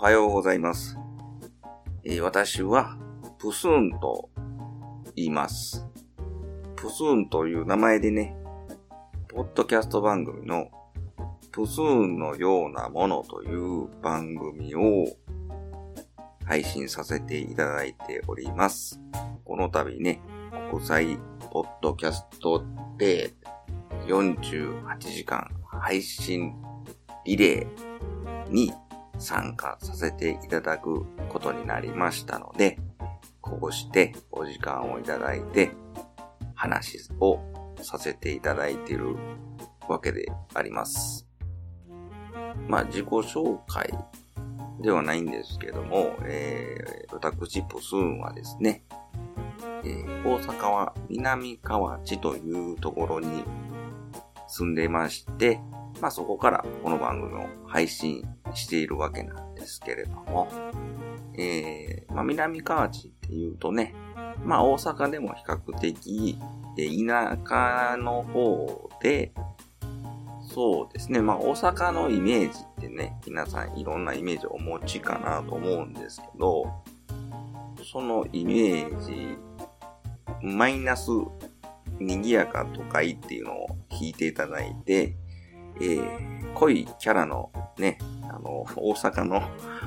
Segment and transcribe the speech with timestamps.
[0.00, 0.96] おはようございます。
[2.04, 2.96] えー、私は、
[3.36, 4.30] プスーンと
[5.16, 5.88] 言います。
[6.76, 8.36] プスーンという名前でね、
[9.26, 10.68] ポッドキャスト番組の
[11.50, 15.08] プスーンのようなものという番組を
[16.44, 19.00] 配信させていただいております。
[19.44, 20.20] この度ね、
[20.70, 21.18] 国際
[21.50, 22.64] ポッドキャスト
[22.98, 23.34] で
[24.06, 26.54] 48時間配信
[27.24, 28.72] リレーに
[29.18, 32.78] 参加させていただくことになりましたので、
[33.40, 35.72] こうしてお時間をいただいて
[36.54, 37.40] 話を
[37.82, 39.16] させていただいている
[39.88, 41.26] わけであります。
[42.68, 43.92] まあ自己紹介
[44.80, 48.84] ではないんですけども、えー、私、プスーンはですね、
[49.84, 53.42] えー、大阪は南河内というところに
[54.46, 55.60] 住んでまして、
[56.00, 58.22] まあそこからこの番組を配信
[58.54, 60.48] しているわけなんですけれども、
[61.34, 63.94] えー、まあ南河内っていうとね、
[64.44, 66.38] まあ大阪でも比較的、
[66.76, 69.32] 田舎の方で、
[70.48, 71.20] そうですね。
[71.20, 76.64] まあ、大阪のイメージってね、皆さんいろんなイメージをお持ちかなと思うんですけど、
[77.92, 79.36] そのイメージ、
[80.42, 81.10] マイナス、
[82.00, 85.16] 賑やか都会っていうのを聞いていただいて、
[85.80, 87.98] えー、濃いキャラのね、
[88.28, 89.42] あの、大阪の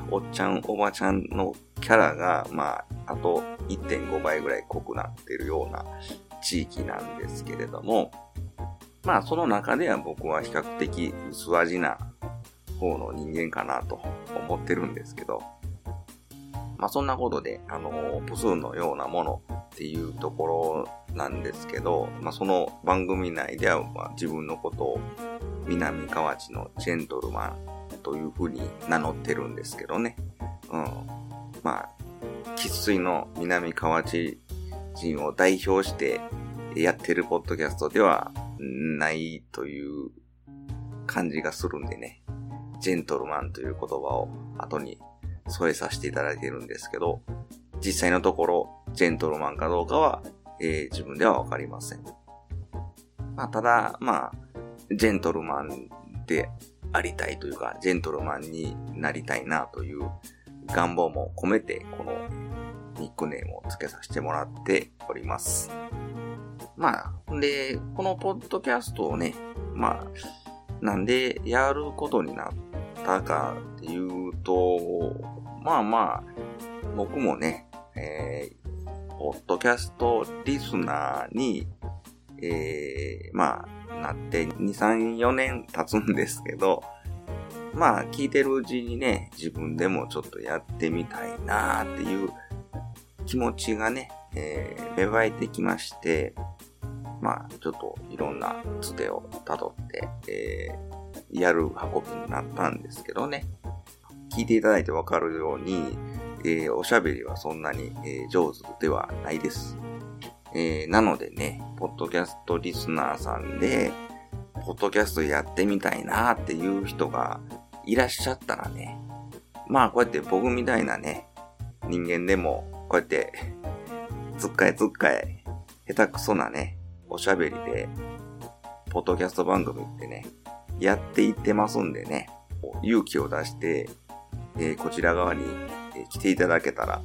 [0.10, 5.86] おっちゃん、おばちゃんのキャラが、まあ、あと1.5倍ぐらい濃くなってるような
[6.42, 8.12] 地域なんですけれども、
[9.04, 11.98] まあその中では僕は比較的薄味な
[12.80, 14.02] 方の人間かなと
[14.48, 15.42] 思ってるんですけど、
[16.78, 25.00] まあそんなことで、あの、プスーンのようなものっていうところなんですけど、まあその番組内では、まあ、自分のことを
[25.68, 30.18] 南河内のジェントルマンというふうに名乗ってるんですけどね。
[30.70, 30.86] うん。
[31.64, 31.90] まあ、
[32.56, 34.40] 喫水の南河内
[34.96, 36.22] 人を代表して
[36.76, 40.10] やってるポッドキャストではないという
[41.08, 42.22] 感じがするんでね、
[42.80, 44.98] ジェントルマンという言葉を後に
[45.48, 47.22] 添えさせていただいてるんですけど、
[47.80, 50.24] 実際のところ、ジェントルマンかどうかは、
[50.60, 52.04] えー、自分ではわかりません。
[53.36, 54.32] まあ、ただ、まあ、
[54.96, 55.90] ジェントルマン
[56.28, 56.50] で
[56.94, 60.10] ありたいというか、ジェントルマンになりたいなという
[60.68, 62.14] 願望も込めて、この
[63.00, 65.72] ニックネームを付けさせてもらっております。
[66.76, 69.36] まあ、で、このポッドキャストをね、
[69.74, 72.50] まあ、なんでやることになっ
[73.06, 75.16] たかっていうと、
[75.64, 76.24] まあまあ、
[76.96, 81.68] 僕もね、えー、ポッドキャストリスナーに、
[82.42, 86.84] えー、まあ、なって2、3、4年経つんですけど、
[87.74, 92.30] まあ、聞いてるうちにね、自分でもちょっとやってみたいなっていう
[93.26, 96.34] 気持ちがね、えー、芽生えてきまして、
[97.22, 103.46] まあ、ちょっといろんなつてを辿って、えー、やる運びになったんですけどね。
[104.36, 105.98] 聞いていただいてわかるように、
[106.46, 109.78] えー、おしゃべりはそんなに、えー、上手ではないです。
[110.54, 113.92] えー、なのでね、ポッドキャストリスナーさんで、
[114.66, 117.40] ポッドキャストやってみたいなっていう人が
[117.86, 118.98] いらっしゃったらね、
[119.68, 121.28] まあこうやって僕みたいなね、
[121.88, 123.32] 人間でもこうやって、
[124.38, 125.44] つっかえつっかえ、
[125.88, 126.78] 下手くそなね、
[127.10, 127.88] おしゃべりで、
[128.90, 130.26] ポッドキャスト番組ってね、
[130.80, 132.30] やっていってますんでね、
[132.84, 133.90] 勇気を出して、
[134.58, 135.44] えー、こちら側に、
[136.10, 137.02] 来ていただけたら、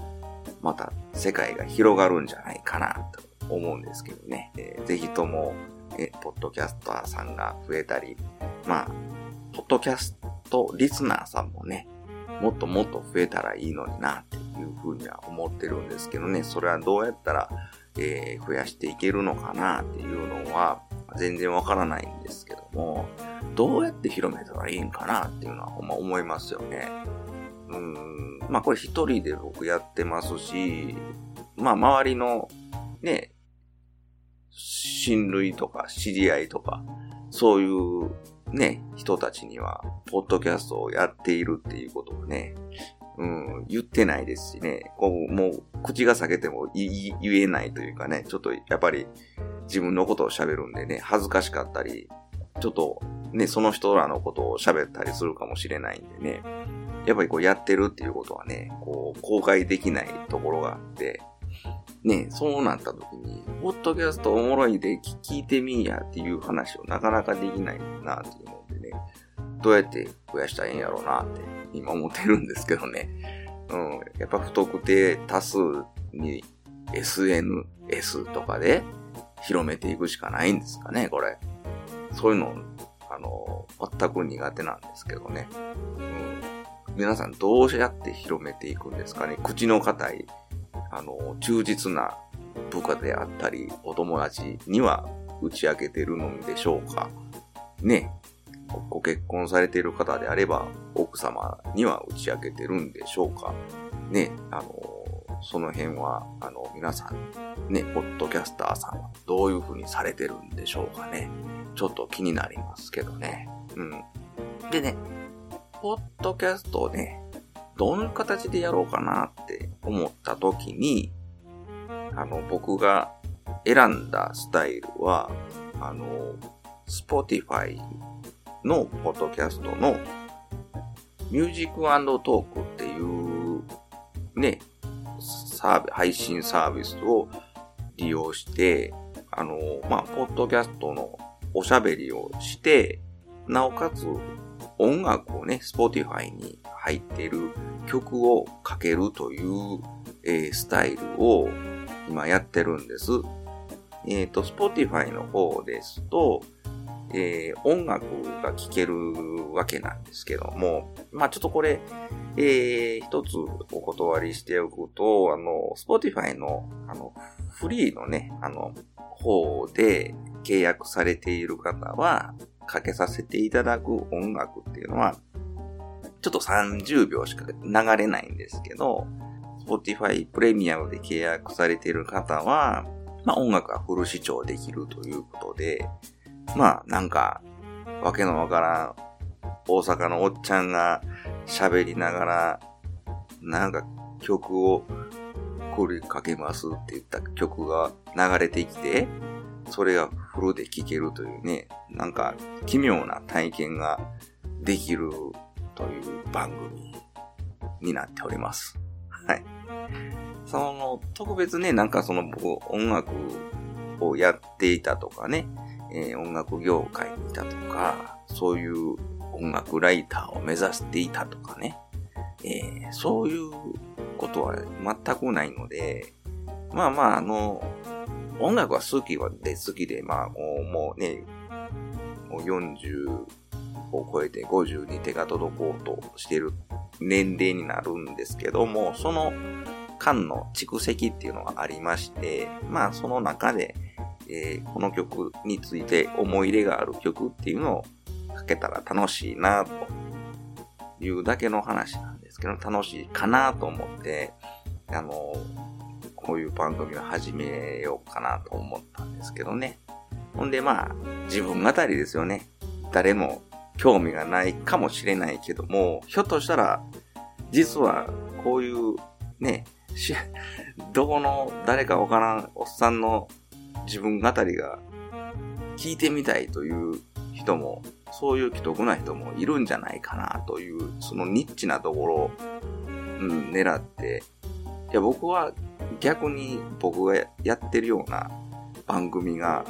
[0.63, 3.26] また世界が広がるんじゃないかなと。
[3.49, 4.53] 思うんですけどね。
[4.57, 5.55] えー、ぜひとも、
[5.99, 8.17] えポッドキャスターさんが増えたり、
[8.67, 8.91] まあ、
[9.53, 10.17] ポッドキャス
[10.51, 11.87] トリスナーさんもね、
[12.41, 17.49] もっともっと増えたらいいのになっていうふうには思ってるんですけどね、それはどうやったら
[17.99, 20.83] えー、増やしていけるのかなっていうのは
[21.17, 23.07] 全然わからないんですけども、
[23.55, 26.89] どうやって広めたらいいんかなっていうのは思いますよね。
[27.69, 30.95] うん、まあこれ一人で僕やってますし、
[31.57, 32.48] まあ周りの
[33.01, 33.33] ね、
[34.57, 36.83] 親類とか知り合いとか、
[37.31, 38.11] そういう
[38.53, 42.55] ね、人たちには、ポッドキャストをやっているっていうことをね、
[43.19, 49.07] うん、言ってないですしね、こう、もう、口が裂けても言えないというかね、ちょっとやっぱり
[49.65, 52.09] 自分のことを喋るんでね、恥ずかしかったり、
[52.61, 53.01] ちょっと
[53.33, 56.43] ね、その人らのことを喋ったりするかもしれないんでね、
[57.07, 61.21] やっぱりこうやってるっていうことはね、こう、公開できないところがあって、
[62.05, 68.93] ね、そうなった時に、ポッドキャストおもろいで聞いてみんやっていう話をなかなかできないなっていうのでね、
[69.61, 71.41] どうやって増やしたらいいんやろうなって
[71.73, 73.09] 今思ってるんですけどね。
[73.71, 74.01] うん。
[74.19, 75.59] やっぱ不特定多数
[76.13, 76.45] に
[76.93, 78.83] SNS とかで
[79.43, 81.39] 広めていくしかないんですかね、これ。
[82.13, 82.55] そういうの、
[83.11, 83.67] あの、
[83.99, 85.49] 全く苦手なんですけどね。
[85.99, 86.03] う
[86.93, 86.97] ん。
[86.97, 89.37] 皆さんどうやって広めていくんですかね。
[89.43, 90.27] 口の硬い、
[90.91, 92.17] あの、忠実な
[92.71, 95.09] 部下であったり、お友達には
[95.43, 97.09] 打ち明けてるのでしょうか。
[97.83, 98.11] ね。
[98.91, 103.53] ご結婚されている方であれば、奥様には打ち明けてるんでしょうか。
[104.11, 104.33] ね。
[104.51, 105.07] あの、
[105.43, 111.31] その辺は、あの、皆さん、ね、ポッドキャスターさんはどういう風にされてるんでしょうかね。
[111.75, 113.49] ちょっと気になりますけどね。
[113.77, 114.05] うん。
[114.71, 114.97] でね、
[115.83, 117.22] ポッドキャストをね、
[117.77, 121.13] どんな形でやろうかなって思った時に、
[122.15, 123.13] あの、僕が
[123.65, 125.31] 選んだスタイルは、
[125.81, 126.34] あの、
[126.87, 127.78] Spotify
[128.65, 129.97] のポッドキャストの
[131.31, 131.81] Music
[132.22, 133.63] Talk っていう
[134.37, 134.61] ね、
[135.21, 137.29] サービ配信サービスを
[137.97, 138.95] 利用して、
[139.31, 139.59] あの、
[139.91, 141.19] まあ、ポッドキャストの
[141.53, 143.01] おしゃべりをして、
[143.49, 144.07] なおかつ
[144.78, 147.51] 音楽をね、Spotify に入っている
[147.87, 149.81] 曲をかけるという、
[150.25, 151.49] えー、スタイルを
[152.09, 153.13] 今やってるんです。
[154.07, 156.43] えっ、ー、と、Spotify の方ですと、
[157.13, 158.05] えー、音楽
[158.43, 158.95] が聴ける
[159.53, 161.81] わけなんですけども、まあちょっとこれ、
[162.37, 163.37] えー、一つ
[163.72, 167.13] お断りしておくと、あの、Spotify の、あの、
[167.51, 170.15] フリーのね、あの、方で
[170.45, 172.34] 契約されている方は、
[172.66, 175.16] かけさせていただく音楽っていうのは、
[176.21, 179.07] ちょっと30秒しか流れないんですけど、
[179.66, 182.86] Spotify プレミアムで契約されている方は、
[183.24, 185.89] まあ音楽がフル視聴できるということで、
[186.54, 187.41] まあ、なんか、
[188.03, 188.95] わけのわからん、
[189.69, 191.03] 大阪のおっちゃんが
[191.47, 192.60] 喋りながら、
[193.41, 193.84] なんか
[194.21, 194.84] 曲を
[195.74, 199.09] これかけますって言った曲が流れてきて、
[199.68, 202.34] それがフルで聴けるというね、なんか
[202.66, 204.01] 奇妙な体験が
[204.63, 205.10] できる
[205.74, 206.95] という番組
[207.80, 208.78] になっております。
[209.09, 209.45] はい。
[210.45, 213.10] その、特別ね、なんかその僕音楽
[214.01, 215.47] をやっていたとかね、
[215.92, 218.97] えー、音楽業界にいたとか、そういう
[219.33, 221.77] 音楽ライターを目指していたとかね、
[222.45, 223.51] えー、そういう
[224.19, 226.15] ことは全くないので、
[226.72, 227.62] まあまあ、あの、
[228.41, 231.24] 音楽は好きはで好きで、まあもうね、
[232.28, 233.10] もう40
[233.92, 236.53] を超えて50に手が届こうとしてる
[237.00, 239.33] 年齢になるんですけども、その
[239.98, 243.74] 間の蓄積っていうのがありまして、まあその中で、
[244.28, 247.84] えー、この曲について思い入れがある曲っていうのを
[248.34, 249.72] かけたら楽しいなと
[251.00, 254.33] いうだけの話なんですけど、楽しいかなと思って、
[254.88, 255.34] あの、
[256.26, 259.78] こういう番組を始めようかなと思ったんですけどね。
[260.35, 260.95] ほんでまあ、
[261.26, 262.49] 自分語りですよね。
[262.93, 263.43] 誰も
[263.76, 266.83] 興味がないかもしれないけども、ひょっとしたら、
[267.52, 268.09] 実は
[268.43, 268.97] こういう
[269.38, 269.64] ね、
[270.93, 273.29] どこの誰かわからんおっさんの
[273.87, 274.81] 自分語りが
[275.76, 277.00] 聞いてみたいという
[277.35, 282.31] 人も、そういう既得な人もいるんじゃないかなという、そのニッチなところを、
[283.21, 284.23] うん、狙って、
[284.90, 285.52] いや、僕は
[286.00, 288.31] 逆に僕がやってるような
[288.87, 289.64] 番組が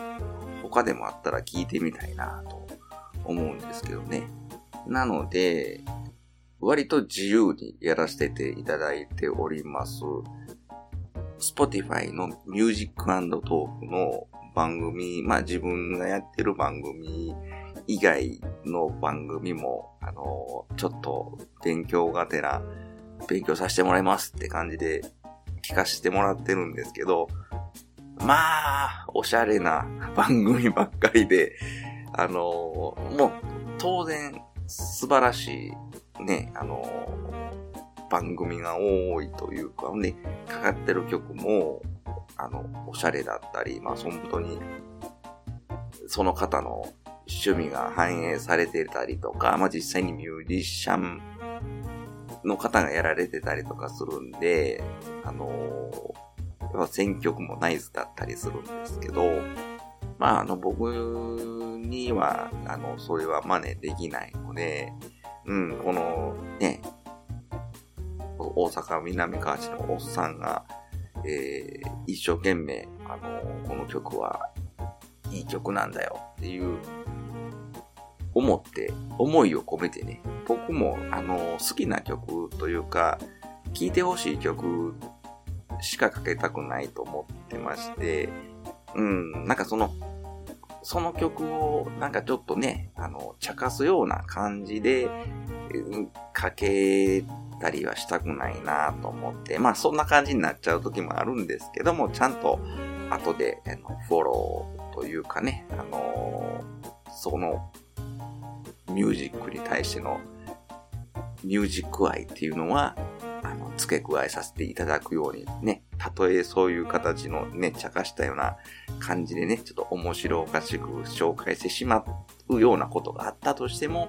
[0.62, 2.66] 他でもあったら聞いてみたいなと
[3.24, 4.28] 思うんですけどね。
[4.86, 5.82] なので、
[6.60, 10.02] 割と自由にやらせていただいております。
[11.38, 17.34] Spotify の Music Talk の番組、まあ自分がやってる番組
[17.86, 22.62] 以外の番組も、あの、ちょっと勉強がてら、
[23.28, 25.02] 勉強させてもらいますって感じで
[25.62, 27.28] 聞かせてもらってるんですけど、
[28.20, 28.34] ま
[28.86, 31.56] あ、おしゃれな 番組ばっかりで、
[32.12, 33.30] あの、もう
[33.78, 35.72] 当然素晴らし
[36.18, 36.82] いね、あの、
[38.10, 40.14] 番組が多いというか、ね、
[40.48, 41.82] かかってる曲も、
[42.36, 44.60] あの、おしゃれだったり、まあ、本当に、
[46.06, 46.86] その方の
[47.28, 51.20] 趣味が反映されてたりとか、まあ、実際にミュージシャン
[52.46, 54.82] の方がやられてたりとかするんで、
[55.24, 59.22] あのー、選曲もナイスだったりするんですけど、
[60.18, 60.90] まあ、あの、僕
[61.84, 64.92] には、あの、それは真似できないので、
[65.44, 66.80] うん、この、ね、
[68.38, 70.64] 大阪南河内のおっさんが、
[71.24, 74.50] えー、一生懸命、あの、この曲は
[75.30, 76.78] いい曲なんだよっていう
[78.36, 83.18] 思って、思いを込めてね、僕も、あの、好きな曲というか、
[83.72, 84.94] 聴いてほしい曲
[85.80, 88.28] しかかけたくないと思ってまして、
[88.94, 89.90] うん、なんかその、
[90.82, 95.08] その曲をなんかちょっとね、あの、茶化すような感じで、
[96.34, 97.24] かけ
[97.58, 102.60] たりはしたくないなと思って、まあそんな感じになっちゃう時もあるんですけども、ちゃんと
[103.08, 103.62] 後で
[104.08, 106.60] フォローというかね、あの
[107.10, 107.70] その
[108.96, 110.20] ミュージックに対しての
[111.44, 112.96] ミュージック愛っていうのは、
[113.42, 118.56] あの、付け加えさせていただくようにね、たとえそういう形のね、茶化したような
[118.98, 122.06] 感じでね、ちょっと面白おかしく紹介してしま
[122.48, 124.08] うようなことがあったとしても、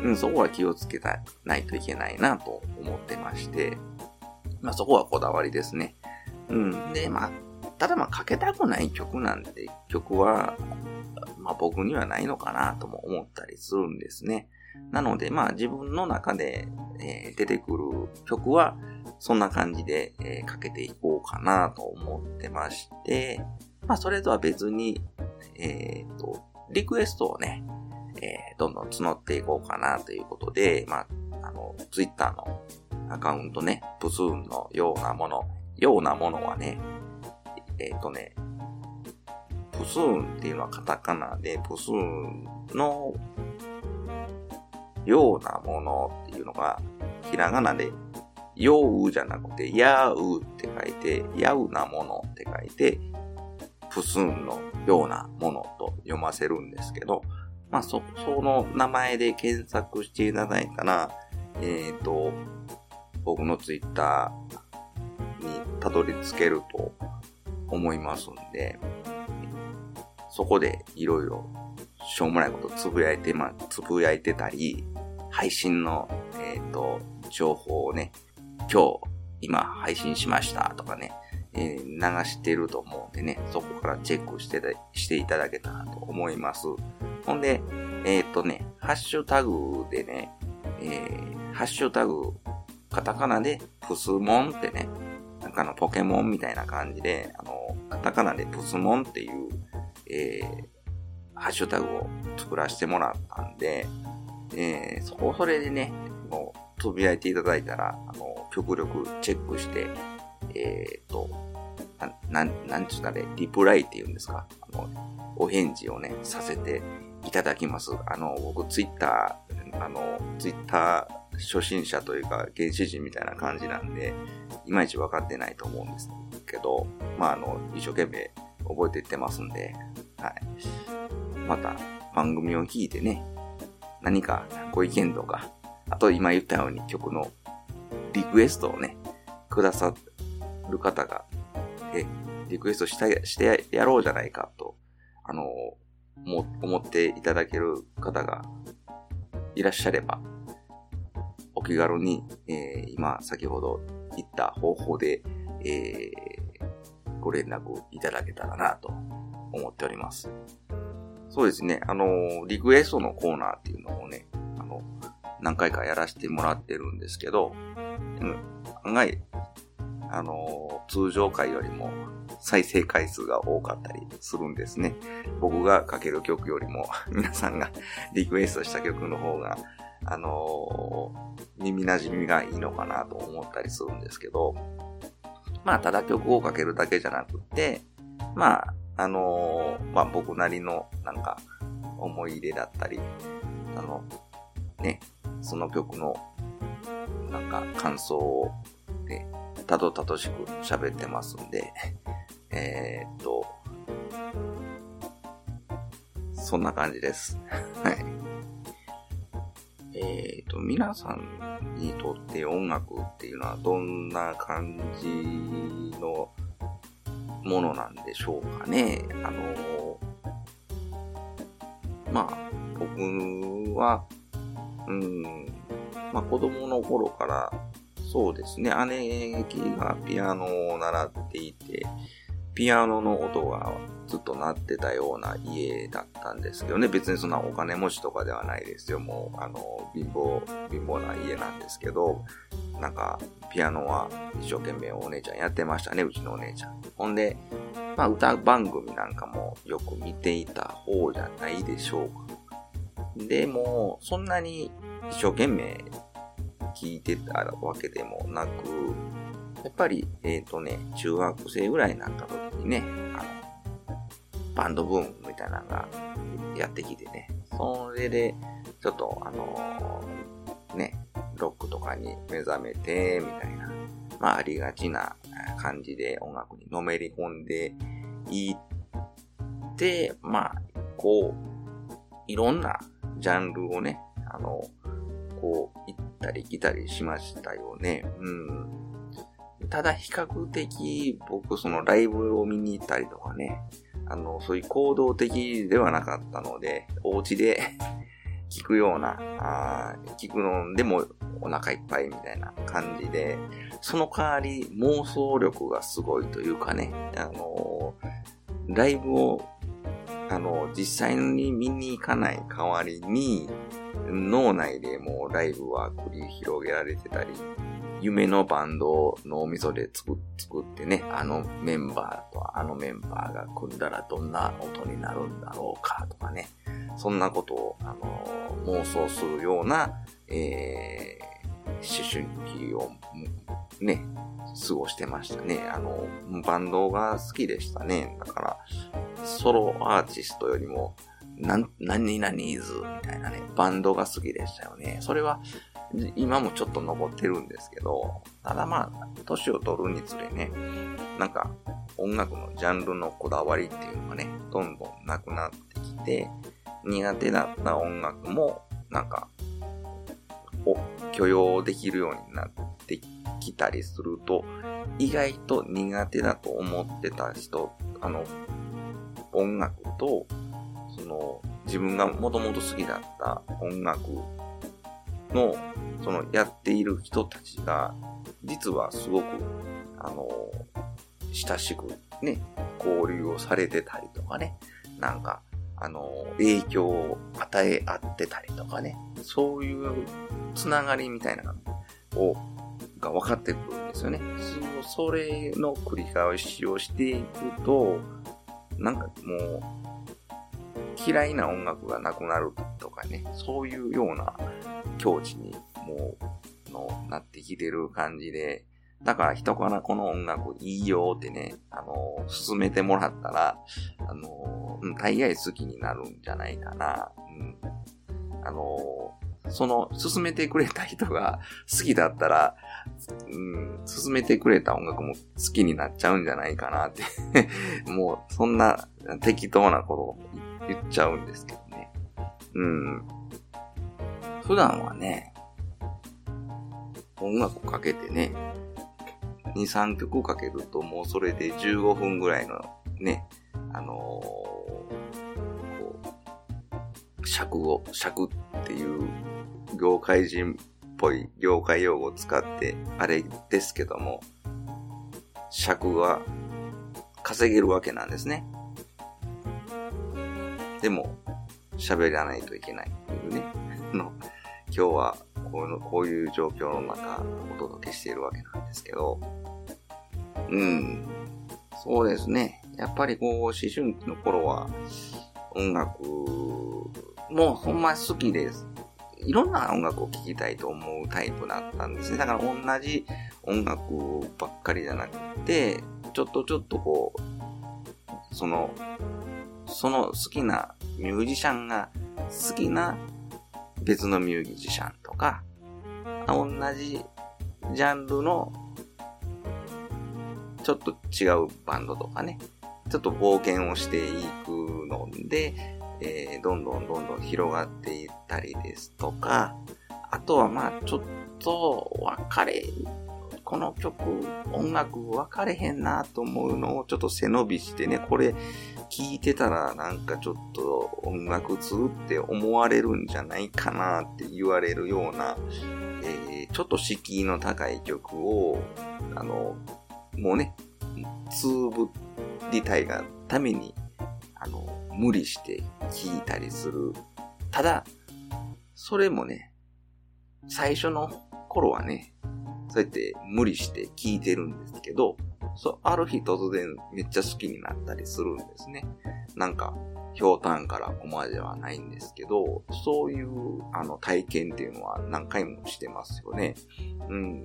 [0.00, 3.78] うん、そこは気をつけたないといけないなと思ってまして、
[4.60, 5.96] まあそこはこだわりですね。
[6.48, 6.92] うん。
[6.92, 7.30] で、まあ、
[7.80, 10.54] ただまあかけたくない曲なんて曲は、
[11.38, 14.48] まあ僕にはないのかなとも思ったりするんですね。
[14.92, 16.68] なのでまあ自分の中で、
[17.00, 18.76] えー、出てくる曲は
[19.18, 23.42] そんな感じで、えー、かけていこうかなと思ってまして、
[23.86, 25.00] まあそれとは別に、
[25.54, 27.64] えっ、ー、と、リクエストをね、
[28.20, 31.06] えー、どんどん募っていこうかなということで、まあ、
[31.44, 32.60] あの、ツイッターの
[33.08, 35.44] アカウントね、プスーンのようなもの、
[35.78, 36.78] ようなものはね、
[37.80, 38.34] えっ、ー、とね、
[39.72, 43.14] プスーンっていうのはカタカナで、プスーンの
[45.06, 46.80] ようなものっていうのが、
[47.30, 47.90] ひらがなで、
[48.54, 53.00] ようじゃなくて、やうって書いて、やうなものって書いて、
[53.90, 57.22] プスーンのようなものと読ませるんですけど、
[57.70, 61.10] まあ、そ、その名前で検索していただいたら、
[61.62, 62.32] えっ、ー、と、
[63.24, 66.92] 僕のツイッターにたどり着けると
[67.70, 68.78] 思いますんで、
[70.30, 71.50] そこでいろいろ
[72.06, 74.84] しょうもないことつぶやいてま、つぶやいてたり、
[75.30, 76.08] 配信の、
[76.40, 77.00] えっ、ー、と、
[77.30, 78.12] 情報をね、
[78.72, 79.00] 今日、
[79.42, 81.12] 今配信しましたとかね、
[81.52, 84.60] えー、流してると思うんでね、そこからチェックして
[84.92, 86.66] していただけたらと思います。
[87.24, 87.60] ほんで、
[88.04, 90.30] えっ、ー、とね、ハッシュタグでね、
[90.80, 92.34] えー、ハッシュタグ、
[92.90, 94.88] カタカナでプスモンってね、
[95.40, 97.52] なんかのポケモンみたいな感じで、あの、
[97.88, 99.48] カタカナでプスモンっていう、
[100.10, 103.86] えー、ハッシュタグを作らせてもらったんで、
[104.54, 105.92] えー、そこ、それでね、
[106.28, 109.88] もう、つぶやいていただいたら、あの、極力チェックして、
[110.54, 111.28] えっ、ー、と、
[111.98, 114.88] な、なん、なんちゅうかね、リプライって言うんですかあの、
[115.36, 116.82] お返事をね、させて
[117.26, 117.92] いただきます。
[118.06, 124.14] あの、僕、ツイッター、あの、ツイッター初心者というか、原始人みたいな感じなんで、
[124.66, 126.08] いまいち分かってないと思うんです
[126.50, 126.86] けど、
[127.18, 128.30] まあ、あの、一生懸命
[128.66, 129.74] 覚えていってますんで、
[130.18, 130.34] はい。
[131.46, 131.76] また、
[132.14, 133.24] 番組を聞いてね、
[134.02, 135.50] 何かご意見とか、
[135.88, 137.30] あと今言ったように曲の
[138.12, 138.96] リクエストをね、
[139.48, 139.94] くださ
[140.70, 141.24] る方が、
[141.94, 142.04] え、
[142.48, 144.76] リクエストしたしてやろうじゃないかと、
[145.24, 145.44] あの、
[146.16, 148.42] も、思っていただける方が
[149.54, 150.20] いらっしゃれば、
[151.54, 153.80] お気軽に、えー、今、先ほど
[154.16, 155.22] 言った方法で、
[155.64, 156.10] え、
[157.20, 158.88] ご連絡いただけたらなと
[159.52, 160.30] 思っております。
[161.28, 164.26] そうですね、あの、リクエストのコーナーっていうのをね、
[164.58, 164.82] あの、
[165.40, 168.36] 何回かやらせてもらってるんですけど、うん、
[168.84, 169.22] 案外、
[170.10, 171.90] あの、通常回よりも
[172.40, 174.96] 再生回数が多かったりするんですね。
[175.40, 177.70] 僕がかける曲よりも 皆さんが
[178.14, 179.56] リクエストした曲の方が、
[180.04, 181.12] あの、
[181.58, 184.54] 耳馴染みがいいのかなと思ったりするんですけど、
[185.64, 187.80] まあ、ただ曲をかけるだけじゃなくて、
[188.34, 191.38] まあ、あのー、まあ、僕なりのなんか
[191.98, 192.98] 思い入れだったり、
[193.76, 194.02] あの、
[194.78, 195.00] ね、
[195.40, 196.14] その曲の
[197.30, 198.50] なんか感想を
[199.06, 199.26] ね、
[199.66, 201.72] たどたどしく喋ってますんで、
[202.50, 203.46] えー、っと、
[206.34, 207.38] そんな感じです。
[207.84, 208.29] はい。
[210.50, 215.06] と、皆さんにとって音楽っていうのはどんな感じ
[216.00, 216.30] の
[217.42, 219.04] ものなんでしょうかね。
[219.24, 219.98] あの
[222.12, 224.04] まあ、僕は、
[224.88, 225.22] うん、
[226.12, 227.52] まあ子供の頃から
[228.10, 228.72] そうですね。
[228.86, 231.49] 姉貴がピアノを習ってい、
[232.54, 233.72] ピアノの音が
[234.06, 236.88] ずっと鳴ってたような家だったんですけどね。
[236.88, 238.98] 別にそんなお金持ちとかではないですよ。
[238.98, 240.40] もう、あの、貧乏、
[240.70, 242.24] 貧乏な家なんですけど、
[242.80, 243.20] なんか、
[243.52, 244.08] ピアノは
[244.40, 246.82] 一生懸命お姉ちゃんやってましたね、うちのお姉ちゃん。
[246.96, 247.36] ほんで、
[247.96, 252.40] まあ歌番組なんかもよく見ていた方じゃないでしょうか。
[253.16, 254.70] でも、そんなに
[255.10, 255.84] 一生懸命
[256.74, 258.50] 聞いてたわけでもなく、
[259.64, 262.82] やっぱり、えっ、ー、とね、中学生ぐらいになった時にね、
[263.14, 263.24] あの、
[264.54, 265.88] バンドブームみたいなのが
[266.56, 268.34] やってきてね、それで、
[268.80, 270.98] ちょっと、あのー、ね、
[271.36, 273.70] ロックとかに目覚めて、みたいな、
[274.18, 275.16] まあ、ありがちな
[275.58, 277.74] 感じで音楽にのめり込んで
[278.30, 280.54] いって、まあ、
[280.96, 281.50] こう、
[282.26, 282.78] いろんな
[283.18, 283.98] ジャンルをね、
[284.30, 284.62] あの、
[285.40, 288.04] こう、行ったり来たりしましたよね。
[288.18, 288.89] うん。
[289.70, 293.60] ただ比較的僕そのライブを見に行ったりとかね、
[294.06, 297.60] あの、そういう行動的ではなかったので、お家で
[298.50, 301.04] 聞くような、あ聞くのでも
[301.40, 303.38] お腹いっぱいみたいな感じで、
[303.80, 307.94] その代わり妄想力がすごいというかね、あの、
[308.66, 309.48] ライブを、
[310.28, 313.48] あの、実際に見に行かない代わりに、
[314.08, 317.30] 脳内でもライブは繰り広げられてたり、
[318.00, 326.48] 夢のバンドを脳みそで作ってね、あのメンバーとあのメンバーが組んだらどんな音になるんだろうかとかね、
[326.96, 328.24] そんなことを、あの
[328.66, 329.92] 妄想するような、
[330.28, 332.90] えー、思春期を
[333.80, 334.04] ね、
[334.68, 335.60] 過ごしてましたね。
[335.72, 336.06] あの、
[336.44, 338.16] バンドが好きでしたね。
[338.18, 338.58] だから、
[339.24, 340.96] ソロアーティストよりも、
[341.36, 344.98] なん、何々イズみたいなね、バンドが好きでしたよね。
[345.00, 345.40] それは、
[346.14, 350.50] 今もちょっと残ってるんですけど、ただまあ、年を取るにつれね、
[351.18, 351.50] なんか、
[351.96, 356.30] 音楽のジャンルのこだわりっていうのがね、どんどんなくなってきて、
[356.84, 359.28] 苦手だった音楽も、なんか、
[360.64, 360.76] を
[361.12, 362.50] 許容できるようになっ
[362.86, 363.00] て
[363.40, 364.44] きたりすると、
[364.98, 368.24] 意外と苦手だと思ってた人、あの、
[369.32, 370.26] 音楽と、
[370.96, 374.00] その、自分がもともと好きだった音楽
[375.32, 375.54] の、
[376.02, 377.94] その、やっている人たちが、
[378.44, 379.26] 実はすごく、
[379.98, 380.28] あの、
[381.32, 381.86] 親しく
[382.22, 382.42] ね、
[382.78, 384.56] 交流をされてたりとかね、
[384.98, 385.42] なんか、
[385.76, 390.06] あの、影響を与え合ってたりとかね、そういう
[390.54, 391.54] つながりみたいなの
[392.16, 392.36] を、
[392.98, 394.20] が分かってくるんですよね。
[394.82, 397.98] そそれの繰り返しをしていくと、
[398.76, 399.60] なんかもう、
[401.06, 404.36] 嫌いな音楽がなくなるとかね、そういうような
[405.00, 405.52] 境地に
[405.86, 406.16] も
[406.68, 408.64] う、の、なってきてる感じで、
[409.02, 413.56] だから人からこの音楽いいよってね、あの、勧めてもらったら、
[414.06, 417.10] あの、うん、大概好きになるんじゃないかな。
[417.16, 417.56] うん。
[418.44, 419.14] あの、
[419.48, 422.56] その、勧めてくれた人が 好きだったら、
[423.32, 425.20] うん、勧めてくれた音楽も好
[425.52, 427.02] きになっちゃうんじゃないかなって
[427.90, 428.86] もう、そんな
[429.22, 430.18] 適当なことを
[430.68, 431.90] 言っちゃうんですけどね。
[432.54, 433.19] うん。
[434.50, 435.32] 普段はね、
[437.20, 438.32] 音楽をかけてね、
[439.54, 442.60] 2、3曲かけるともうそれで15分ぐらいの
[442.98, 443.28] ね、
[443.72, 446.02] あのー、こ
[447.22, 449.08] う、尺を、尺っていう
[449.80, 450.56] 業界人っ
[450.96, 454.20] ぽい業界用語を使ってあれですけども、
[455.48, 456.22] 尺は
[457.22, 458.44] 稼げるわけなんですね。
[460.82, 461.16] でも、
[461.76, 463.44] 喋らないといけないというね、
[464.72, 465.16] 今日は
[465.52, 467.22] こうこういう状況の中
[467.54, 469.20] お届けしているわけなんですけど、
[470.48, 471.08] うん。
[471.82, 472.62] そうですね。
[472.76, 474.68] やっぱりこう、思春期の頃は、
[475.52, 476.02] 音楽
[477.30, 478.66] もほんま好きです。
[479.18, 482.18] いろんな音楽を聴きたいと思うタイプだったんですね。
[482.18, 483.04] だから同じ
[483.42, 483.80] 音楽
[484.38, 488.70] ばっかりじゃなくて、ちょっとちょっとこう、その、
[489.66, 492.96] その好きなミュージシャンが好きな
[493.82, 495.42] 別のミュージシャンとか、
[496.26, 497.04] 同じ
[497.74, 498.52] ジャンルの
[500.62, 502.38] ちょっと違うバンドとかね、
[502.90, 504.10] ちょっと冒険をしてい
[504.44, 505.54] くので、
[506.00, 509.56] えー、どんどんどんどん広がっていったりですとか、
[510.10, 511.00] あとはまあちょっ
[511.38, 512.64] と分かれ、
[513.44, 513.94] この曲、
[514.52, 518.34] 音楽分かれへんなと思うのをちょっと背伸びしてね、これ
[518.90, 525.36] 聞いてたらなんかちょっと音楽通って思われるんじゃないかなって言われるような、
[526.02, 528.60] えー、ちょっと敷居の高い曲を、
[529.14, 529.56] あの、
[530.18, 530.54] もうね、
[531.30, 531.88] つぶ
[532.50, 533.74] りたいがために、
[534.34, 536.92] あの、無理して聞いたりする。
[537.50, 537.84] ただ、
[538.74, 539.52] それもね、
[540.48, 541.08] 最初の
[541.48, 542.12] 頃はね、
[542.68, 545.16] そうやって無理して聞いてるんですけど、
[545.56, 548.84] そう、ある日突然めっちゃ好きになったりするんですね。
[549.36, 549.74] なんか、
[550.14, 553.28] ひょうたんからコマではないんですけど、そういう
[553.72, 556.54] あの体験っていうのは何回もしてますよね。
[557.08, 557.44] うん。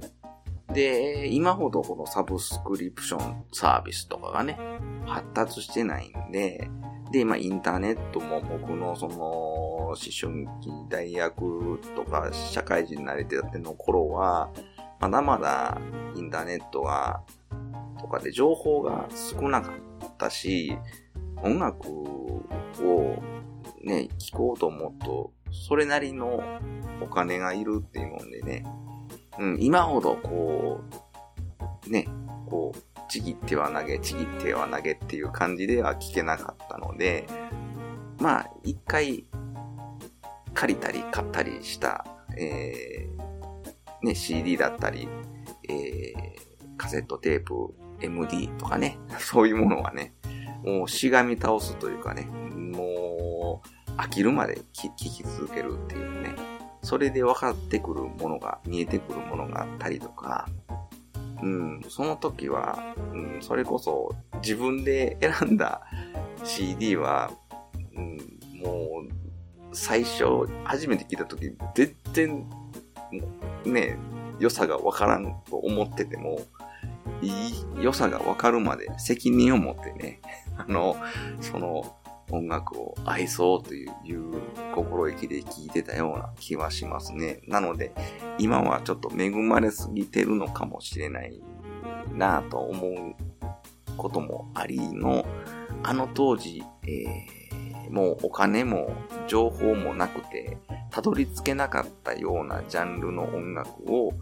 [0.73, 4.57] で、今ほどこのサブスクリプションサービスとかがね、
[5.05, 6.69] 発達してないんで、
[7.11, 14.49] で、まあ、インターネットも僕のその、思春期、大学とか社会人になれてたての頃は、
[14.99, 15.79] まだまだ
[16.15, 17.21] インターネットが、
[18.05, 20.77] とかで情報が少なかったし、
[21.41, 23.23] 音楽を
[23.83, 26.43] ね、聴こうと思うと、それなりの
[27.01, 28.63] お金がいるっていうもんでね、
[29.39, 30.81] うん、今ほどこ
[31.87, 32.07] う、ね、
[32.47, 37.25] こう、ちぎっては投げ、ちぎっては投げっていう感じでは聞けなかったので、
[38.19, 39.25] まあ、一回、
[40.53, 42.05] 借りたり買ったりした、
[42.37, 45.09] えー、ね、CD だったり、
[45.67, 50.13] えー、カセットテープ、MD とかね、 そういうものはね、
[50.63, 56.35] もうしがみ倒すというかね、もう飽きるまで聴き続けるっていうね、
[56.81, 60.47] それで分かってくるものが、見えてくるものがあったりとか、
[61.41, 65.81] うん、その時は、うん、それこそ自分で選んだ
[66.43, 67.31] CD は、
[67.95, 68.17] うん、
[68.61, 72.49] もう、最初、初めて聞いた時、全然、
[73.65, 73.97] ね、
[74.39, 76.39] 良さがわからんと思ってても、
[77.25, 80.21] いい良さがわかるまで責任を持ってね、
[80.57, 80.95] あの、
[81.41, 81.95] その
[82.31, 84.41] 音楽を愛そうという
[84.73, 87.39] 心意気で聴いてたような気はしますね。
[87.47, 87.93] なので、
[88.39, 91.41] 今はちょっと恵まれすぎてるのかもしれない
[92.13, 93.15] なぁと思う
[93.97, 95.25] こともありの、
[95.83, 98.91] あの当時、えー、もうお金も
[99.27, 100.57] 情報もなくて、
[100.89, 104.13] たどり着けなかったようなジャンルの音楽を、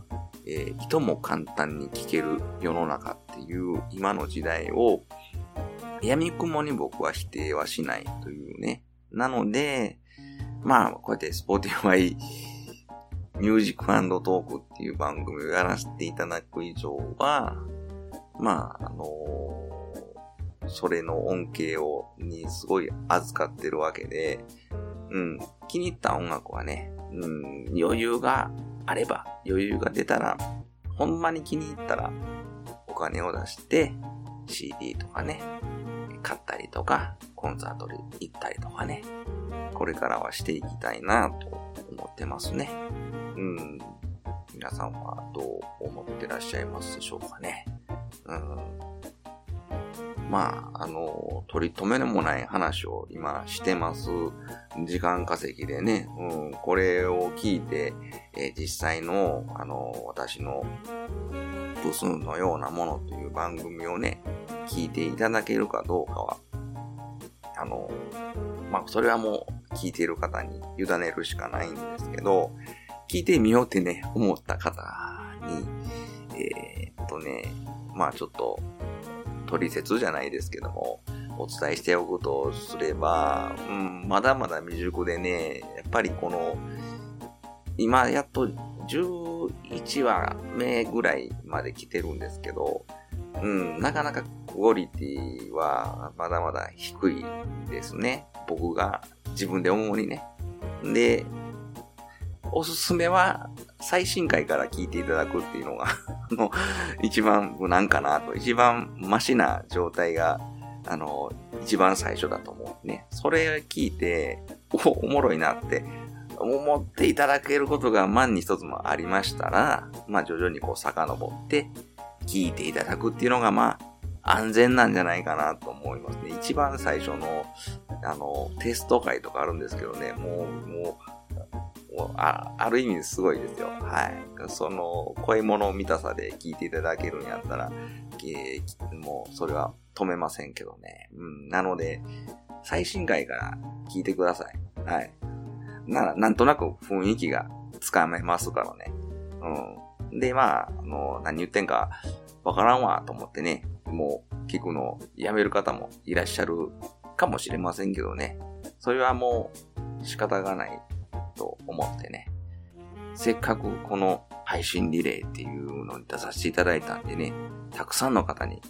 [0.45, 5.03] えー、いとも簡単に聴ける世の中っていう今の時代を、
[6.01, 8.84] 闇雲に僕は否定はしないというね。
[9.12, 9.99] なので、
[10.63, 12.15] まあ、こうやって Spotify
[13.39, 17.56] Music Talk っていう番組をやらせていただく以上は、
[18.39, 24.43] まあ、あのー、それの恩恵を、にすごい預かってるわけで、
[25.10, 28.51] うん、気に入った音楽はね、うん、余裕が
[28.86, 30.38] あれば、余裕が出たら、
[30.98, 32.12] ほんまに気に入ったら、
[32.88, 33.93] お金を出して、
[34.48, 35.41] CD とかね、
[36.22, 39.04] 買ったりとか、コンサートに行ったりとかね、
[39.74, 41.48] これからはしていきたいなと
[41.91, 42.69] 思ってますね。
[43.36, 43.80] うん。
[44.54, 47.65] 皆さんはどう思ってらっしゃいますでしょうかね。
[48.26, 48.92] うん。
[50.34, 54.10] まあ、あの、取り留めもない話を今してます。
[54.84, 57.93] 時間稼ぎでね、うん、これを聞いて、
[58.36, 60.65] え、実際の、あの、私の
[61.84, 64.24] プスンのようなものという番組をね、
[64.65, 66.38] 聞いていただけるかどうかは、
[67.56, 67.91] あの、
[68.72, 72.50] まあ、それはもう聞いている方に委ねるしかないんですけど、
[73.08, 74.82] 聞いてみようってね、思った方
[75.46, 75.63] に、
[76.36, 77.54] えー、っとね、
[77.93, 78.60] まあちょっと、
[79.53, 81.01] 取説じゃないですけども、
[81.37, 86.57] お伝えしておくとすれば、うん、まだまだ未熟でね、やっぱりこの、
[87.77, 88.47] 今やっと
[88.87, 92.83] 11話目ぐらいまで来てるんですけど、
[93.43, 97.25] うん、なかなかクオリティはまだまだ低い
[97.69, 98.25] ですね。
[98.47, 100.23] 僕が自分で思うにね。
[100.83, 101.25] で、
[102.55, 103.49] おすすめは
[103.81, 105.85] 最新回から聞いていただくっていうのが
[106.31, 106.51] あの、
[107.01, 110.39] 一番無難かなと、一番マシな状態が、
[110.85, 113.05] あの、一番最初だと思うね。
[113.09, 114.39] それ聞いて、
[114.71, 115.83] お、おもろいなって
[116.37, 121.69] 思っていただけることが万に一つもありましたら、まあ徐々にこう遡って
[122.25, 126.31] 聞いていただくっていうのがまあ安全なんじゃないかなと思いますね。
[126.39, 127.45] 一番最初の
[128.03, 131.72] あのテスト会とかあるんですけどね、もう、もう、
[132.15, 133.67] あある意味すごいですよ。
[133.67, 134.49] はい。
[134.49, 137.71] その声物を見たさで聞いていただけるんやったら、
[139.03, 141.10] もうそれは止めませんけどね。
[141.15, 141.49] うん。
[141.49, 142.01] なので、
[142.63, 143.58] 最新回から
[143.89, 144.89] 聞いてください。
[144.89, 145.12] はい。
[145.86, 147.47] な、なんとなく雰囲気が
[147.79, 148.91] つかめますからね。
[150.12, 150.19] うん。
[150.19, 151.89] で、まあ、あの、何言ってんか
[152.43, 156.56] わからんわと思ってね、もう聞くのをやめる方もいらっしゃる
[157.15, 158.38] かもしれませんけどね。
[158.79, 159.51] それはも
[160.01, 160.82] う仕方がない
[161.36, 162.28] と思ってね。
[163.15, 167.32] せっかくこの配信リレーっていうのに出させていただいたんでね、
[167.72, 168.62] たくさんの方に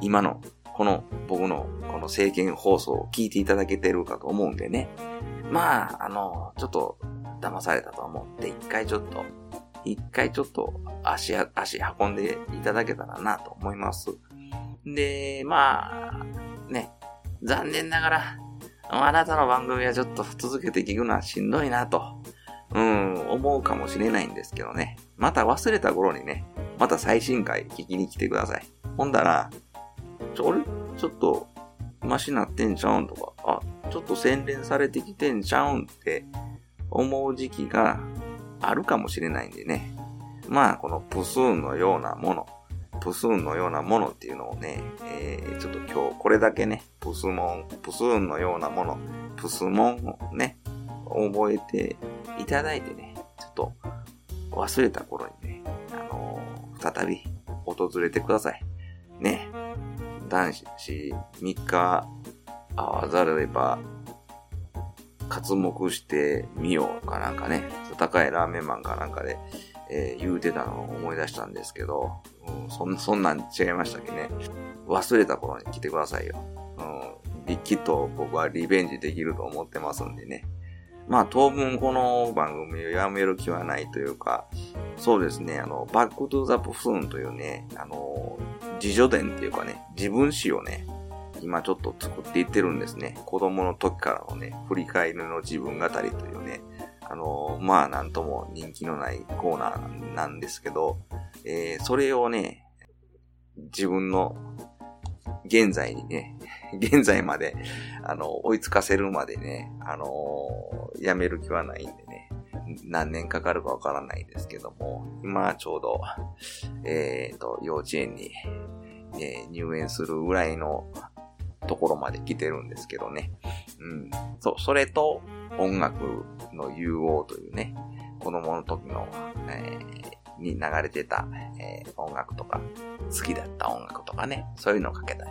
[0.00, 0.40] 今の
[0.74, 4.88] この僕のこの政見放送を聞いていただけてるかと思うんでね、
[5.50, 6.98] まあ、あの、ちょっと
[7.40, 9.24] 騙されたと思って、一回ちょっと、
[9.84, 14.08] 一回ちょっと足、足運んでいただけたらなと思います。
[14.86, 16.24] で、まあ、
[16.72, 16.90] ね、
[17.42, 18.36] 残念ながら、
[18.94, 22.22] あなたの番組はちょっと続けて聞くのはしんどいなと、
[22.74, 24.98] うん、思うかもしれないんですけどね。
[25.16, 26.44] また忘れた頃にね、
[26.78, 28.66] また最新回聞きに来てください。
[28.98, 29.50] ほんだら、
[30.34, 30.60] ちょ、俺、
[30.98, 31.48] ちょっと、
[32.02, 36.26] マシなってんちゃうんとか、あ、ちょっと洗練されてきてんちゃうんって
[36.90, 37.98] 思う時期が
[38.60, 39.96] あるかもしれないんでね。
[40.48, 42.46] まあ、このプスーンのようなもの、
[43.02, 48.96] プスーンのようなものっていうのをね、えー、ちょっと今日これだけね、プスモン、プスーンのようなもの、
[49.34, 50.56] プスモンをね、
[51.08, 51.96] 覚えて
[52.38, 53.72] いただいてね、ちょっと
[54.52, 57.24] 忘れた頃にね、あのー、再び
[57.64, 58.64] 訪れてください。
[59.18, 59.48] ね、
[60.28, 60.64] 男子
[61.40, 62.06] 3日
[62.76, 63.80] 会わざれば、
[65.28, 67.64] 活目してみようかなんかね、
[67.98, 69.38] 高いラーメンマンかなんかで、
[69.90, 74.28] えー、言うてたのを思い出したんですけど、う、そんそんなん違いましたっけね。
[74.86, 76.36] 忘れた頃に来てくださいよ。
[77.46, 80.44] うん、きっと僕はリベンジできると思ってますんでね。
[81.08, 84.46] まあ当分この番組をやめる気はないというか、
[84.96, 88.38] そうですね、あの、 Back to the プスーンというね、あの、
[88.82, 90.86] 自叙伝っていうかね、自分史をね、
[91.40, 93.18] 今ちょっと作っていってるんですね。
[93.26, 96.60] 子供の時からのね、振り返りの自分語りというね、
[97.02, 100.98] あの、まあなんとも人気のないコーナーなんですけど、
[101.44, 102.64] えー、それをね、
[103.56, 104.36] 自分の
[105.44, 106.36] 現在にね、
[106.78, 107.54] 現在まで、
[108.02, 112.30] あの、追いつかせるまでね、あのー、やめる気はないんでね、
[112.84, 116.00] 何年かかるかわからないですけども、今ちょうど、
[116.84, 118.30] えっ、ー、と、幼稚園に、
[119.20, 120.86] えー、入園するぐらいの
[121.66, 123.32] ところまで来てるんですけどね。
[123.80, 124.10] うん。
[124.40, 125.22] そう、それと
[125.58, 127.74] 音楽の融合というね、
[128.20, 129.06] 子供の時の、
[129.48, 131.26] えー、に流れてた、
[131.58, 132.60] えー、音楽とか、
[133.10, 135.30] 好きだった音楽とかね、そういうのをかけたり、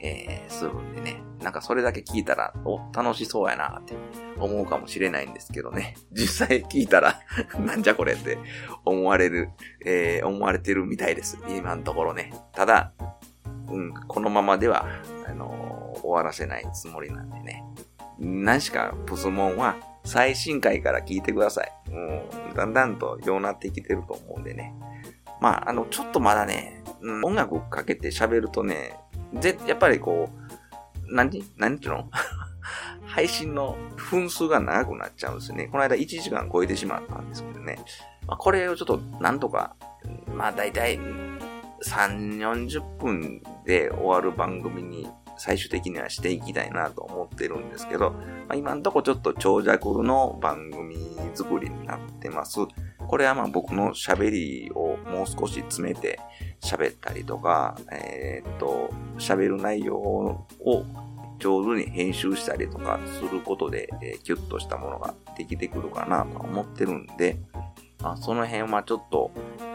[0.00, 1.22] えー、するんでね。
[1.40, 3.94] なんかそれだけ聞いたら、お、楽しそうやなって
[4.38, 5.96] 思うかもしれないんですけどね。
[6.12, 7.20] 実際聞いたら
[7.58, 8.38] なんじゃこれって
[8.84, 9.50] 思われる、
[9.84, 11.38] えー、思われてるみたいです。
[11.48, 12.32] 今のところね。
[12.52, 12.92] ただ、
[13.68, 14.86] うん、このままでは、
[15.26, 17.64] あのー、終わらせないつもりなんでね。
[18.18, 21.90] 何しかプスモンは最新回から聞いてください。
[21.90, 24.74] もう、だんだんとようなってきてると思うんでね。
[25.40, 28.96] まあ、あの、ちょっとまだね、うん、音楽かけて喋るとね、
[29.40, 32.08] ぜ、やっぱりこう、何、何ていうの？
[33.04, 35.66] 配信の分数が長くなっちゃうんですよね。
[35.66, 37.78] この間1時間超えてしまったんですけどね。
[38.26, 39.76] まあ、これをちょっとなんとか、
[40.34, 40.98] まあ大体
[41.84, 45.08] 3、40分で終わる番組に
[45.44, 48.18] 最終的にはしていきたいなと思ってるんですけど、ま
[48.50, 50.96] あ、今んとこちょっと長尺の番組
[51.34, 52.60] 作りになってます。
[53.08, 56.20] これはまあ僕の喋りをもう少し詰めて
[56.60, 60.46] 喋ったりとか、えー、っと、喋る内容を
[61.40, 67.36] 上手に編集したりとかすることで、えー、キュッとしたものができてくるかなと思ってるんで、
[68.00, 69.32] まあ、その辺はちょっと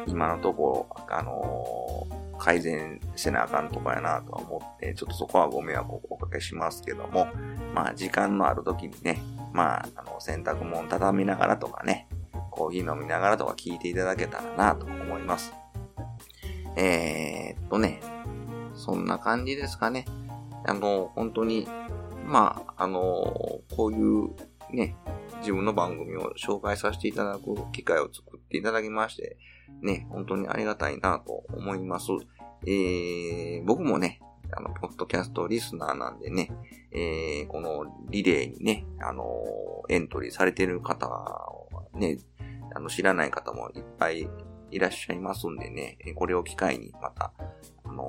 [0.07, 7.27] 今のところ、あの、改善せなあかんとこやなとは思って、ちょっとそこはご迷惑をおかけしますけども、
[7.73, 9.21] まあ時間のある時にね、
[9.53, 12.07] まあ、あの、洗濯物畳みながらとかね、
[12.51, 15.53] コーヒー飲みながらとか聞いていただけたらなと思います。
[16.75, 18.01] えー、っとね、
[18.75, 20.05] そんな感じですかね。
[20.65, 21.67] あの、本当に、
[22.25, 23.01] まあ、あの、
[23.75, 24.29] こういう
[24.71, 24.95] ね、
[25.39, 29.37] 自分の番組を紹介させていただく機会を作っていただきまして、
[29.81, 32.07] ね、本当にありがたいなと思います。
[32.65, 34.19] えー、僕もね、
[34.55, 36.51] あの、ポッドキャストリスナーなんでね、
[36.91, 39.25] えー、このリレーにね、あの
[39.89, 42.17] エントリーされてる方をね、
[42.73, 44.29] あの、知らない方もいっぱい
[44.71, 47.33] いらっしゃいますんでね、これを機会にまた、
[47.83, 48.03] あの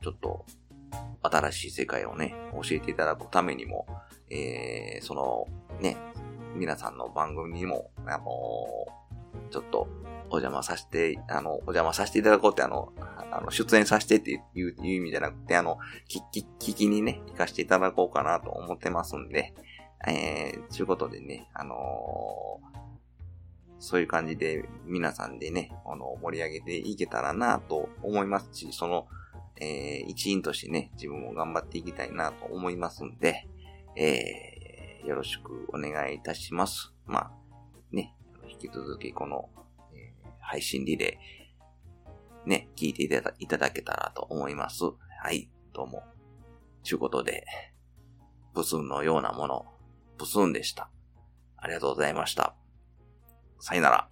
[0.00, 0.44] ー、ちょっと、
[1.22, 3.86] 新しい世界をね、教えていただくためにも、
[4.30, 5.46] えー、その、
[5.80, 5.96] ね、
[6.54, 9.88] 皆さんの番組にも、あのー、ちょっと
[10.30, 12.92] お邪魔させて、あの、お邪魔させていただこうって、あの、
[13.32, 19.54] あの、出演させてっていういう意味じゃなくて、あの、聞き、聞きにね、行かせていただこうかなと思ってますんで、
[20.06, 22.80] えー、ちゅうことでね、あのー、
[23.78, 29.06] そういう感じで皆さんでね、あの、盛り上げていけたらなと思いますし、その、
[29.56, 33.46] えー、一員としてね、自分も頑張っていきたいなと思いますんで、
[33.96, 34.60] えー
[35.04, 36.92] よろしくお願いいたします。
[37.06, 37.32] まあ、
[37.90, 38.14] ね、
[38.48, 39.48] 引き続きこの、
[40.50, 44.82] 配信リレー、ね、聞いていただけたらと思います。
[45.22, 46.02] はい、どうも。
[46.82, 47.46] ちゅうことで、
[48.52, 49.66] ブスンのようなもの、
[50.18, 50.90] ブスンでした。
[51.56, 52.56] ありがとうございました。
[53.60, 54.08] さよなら。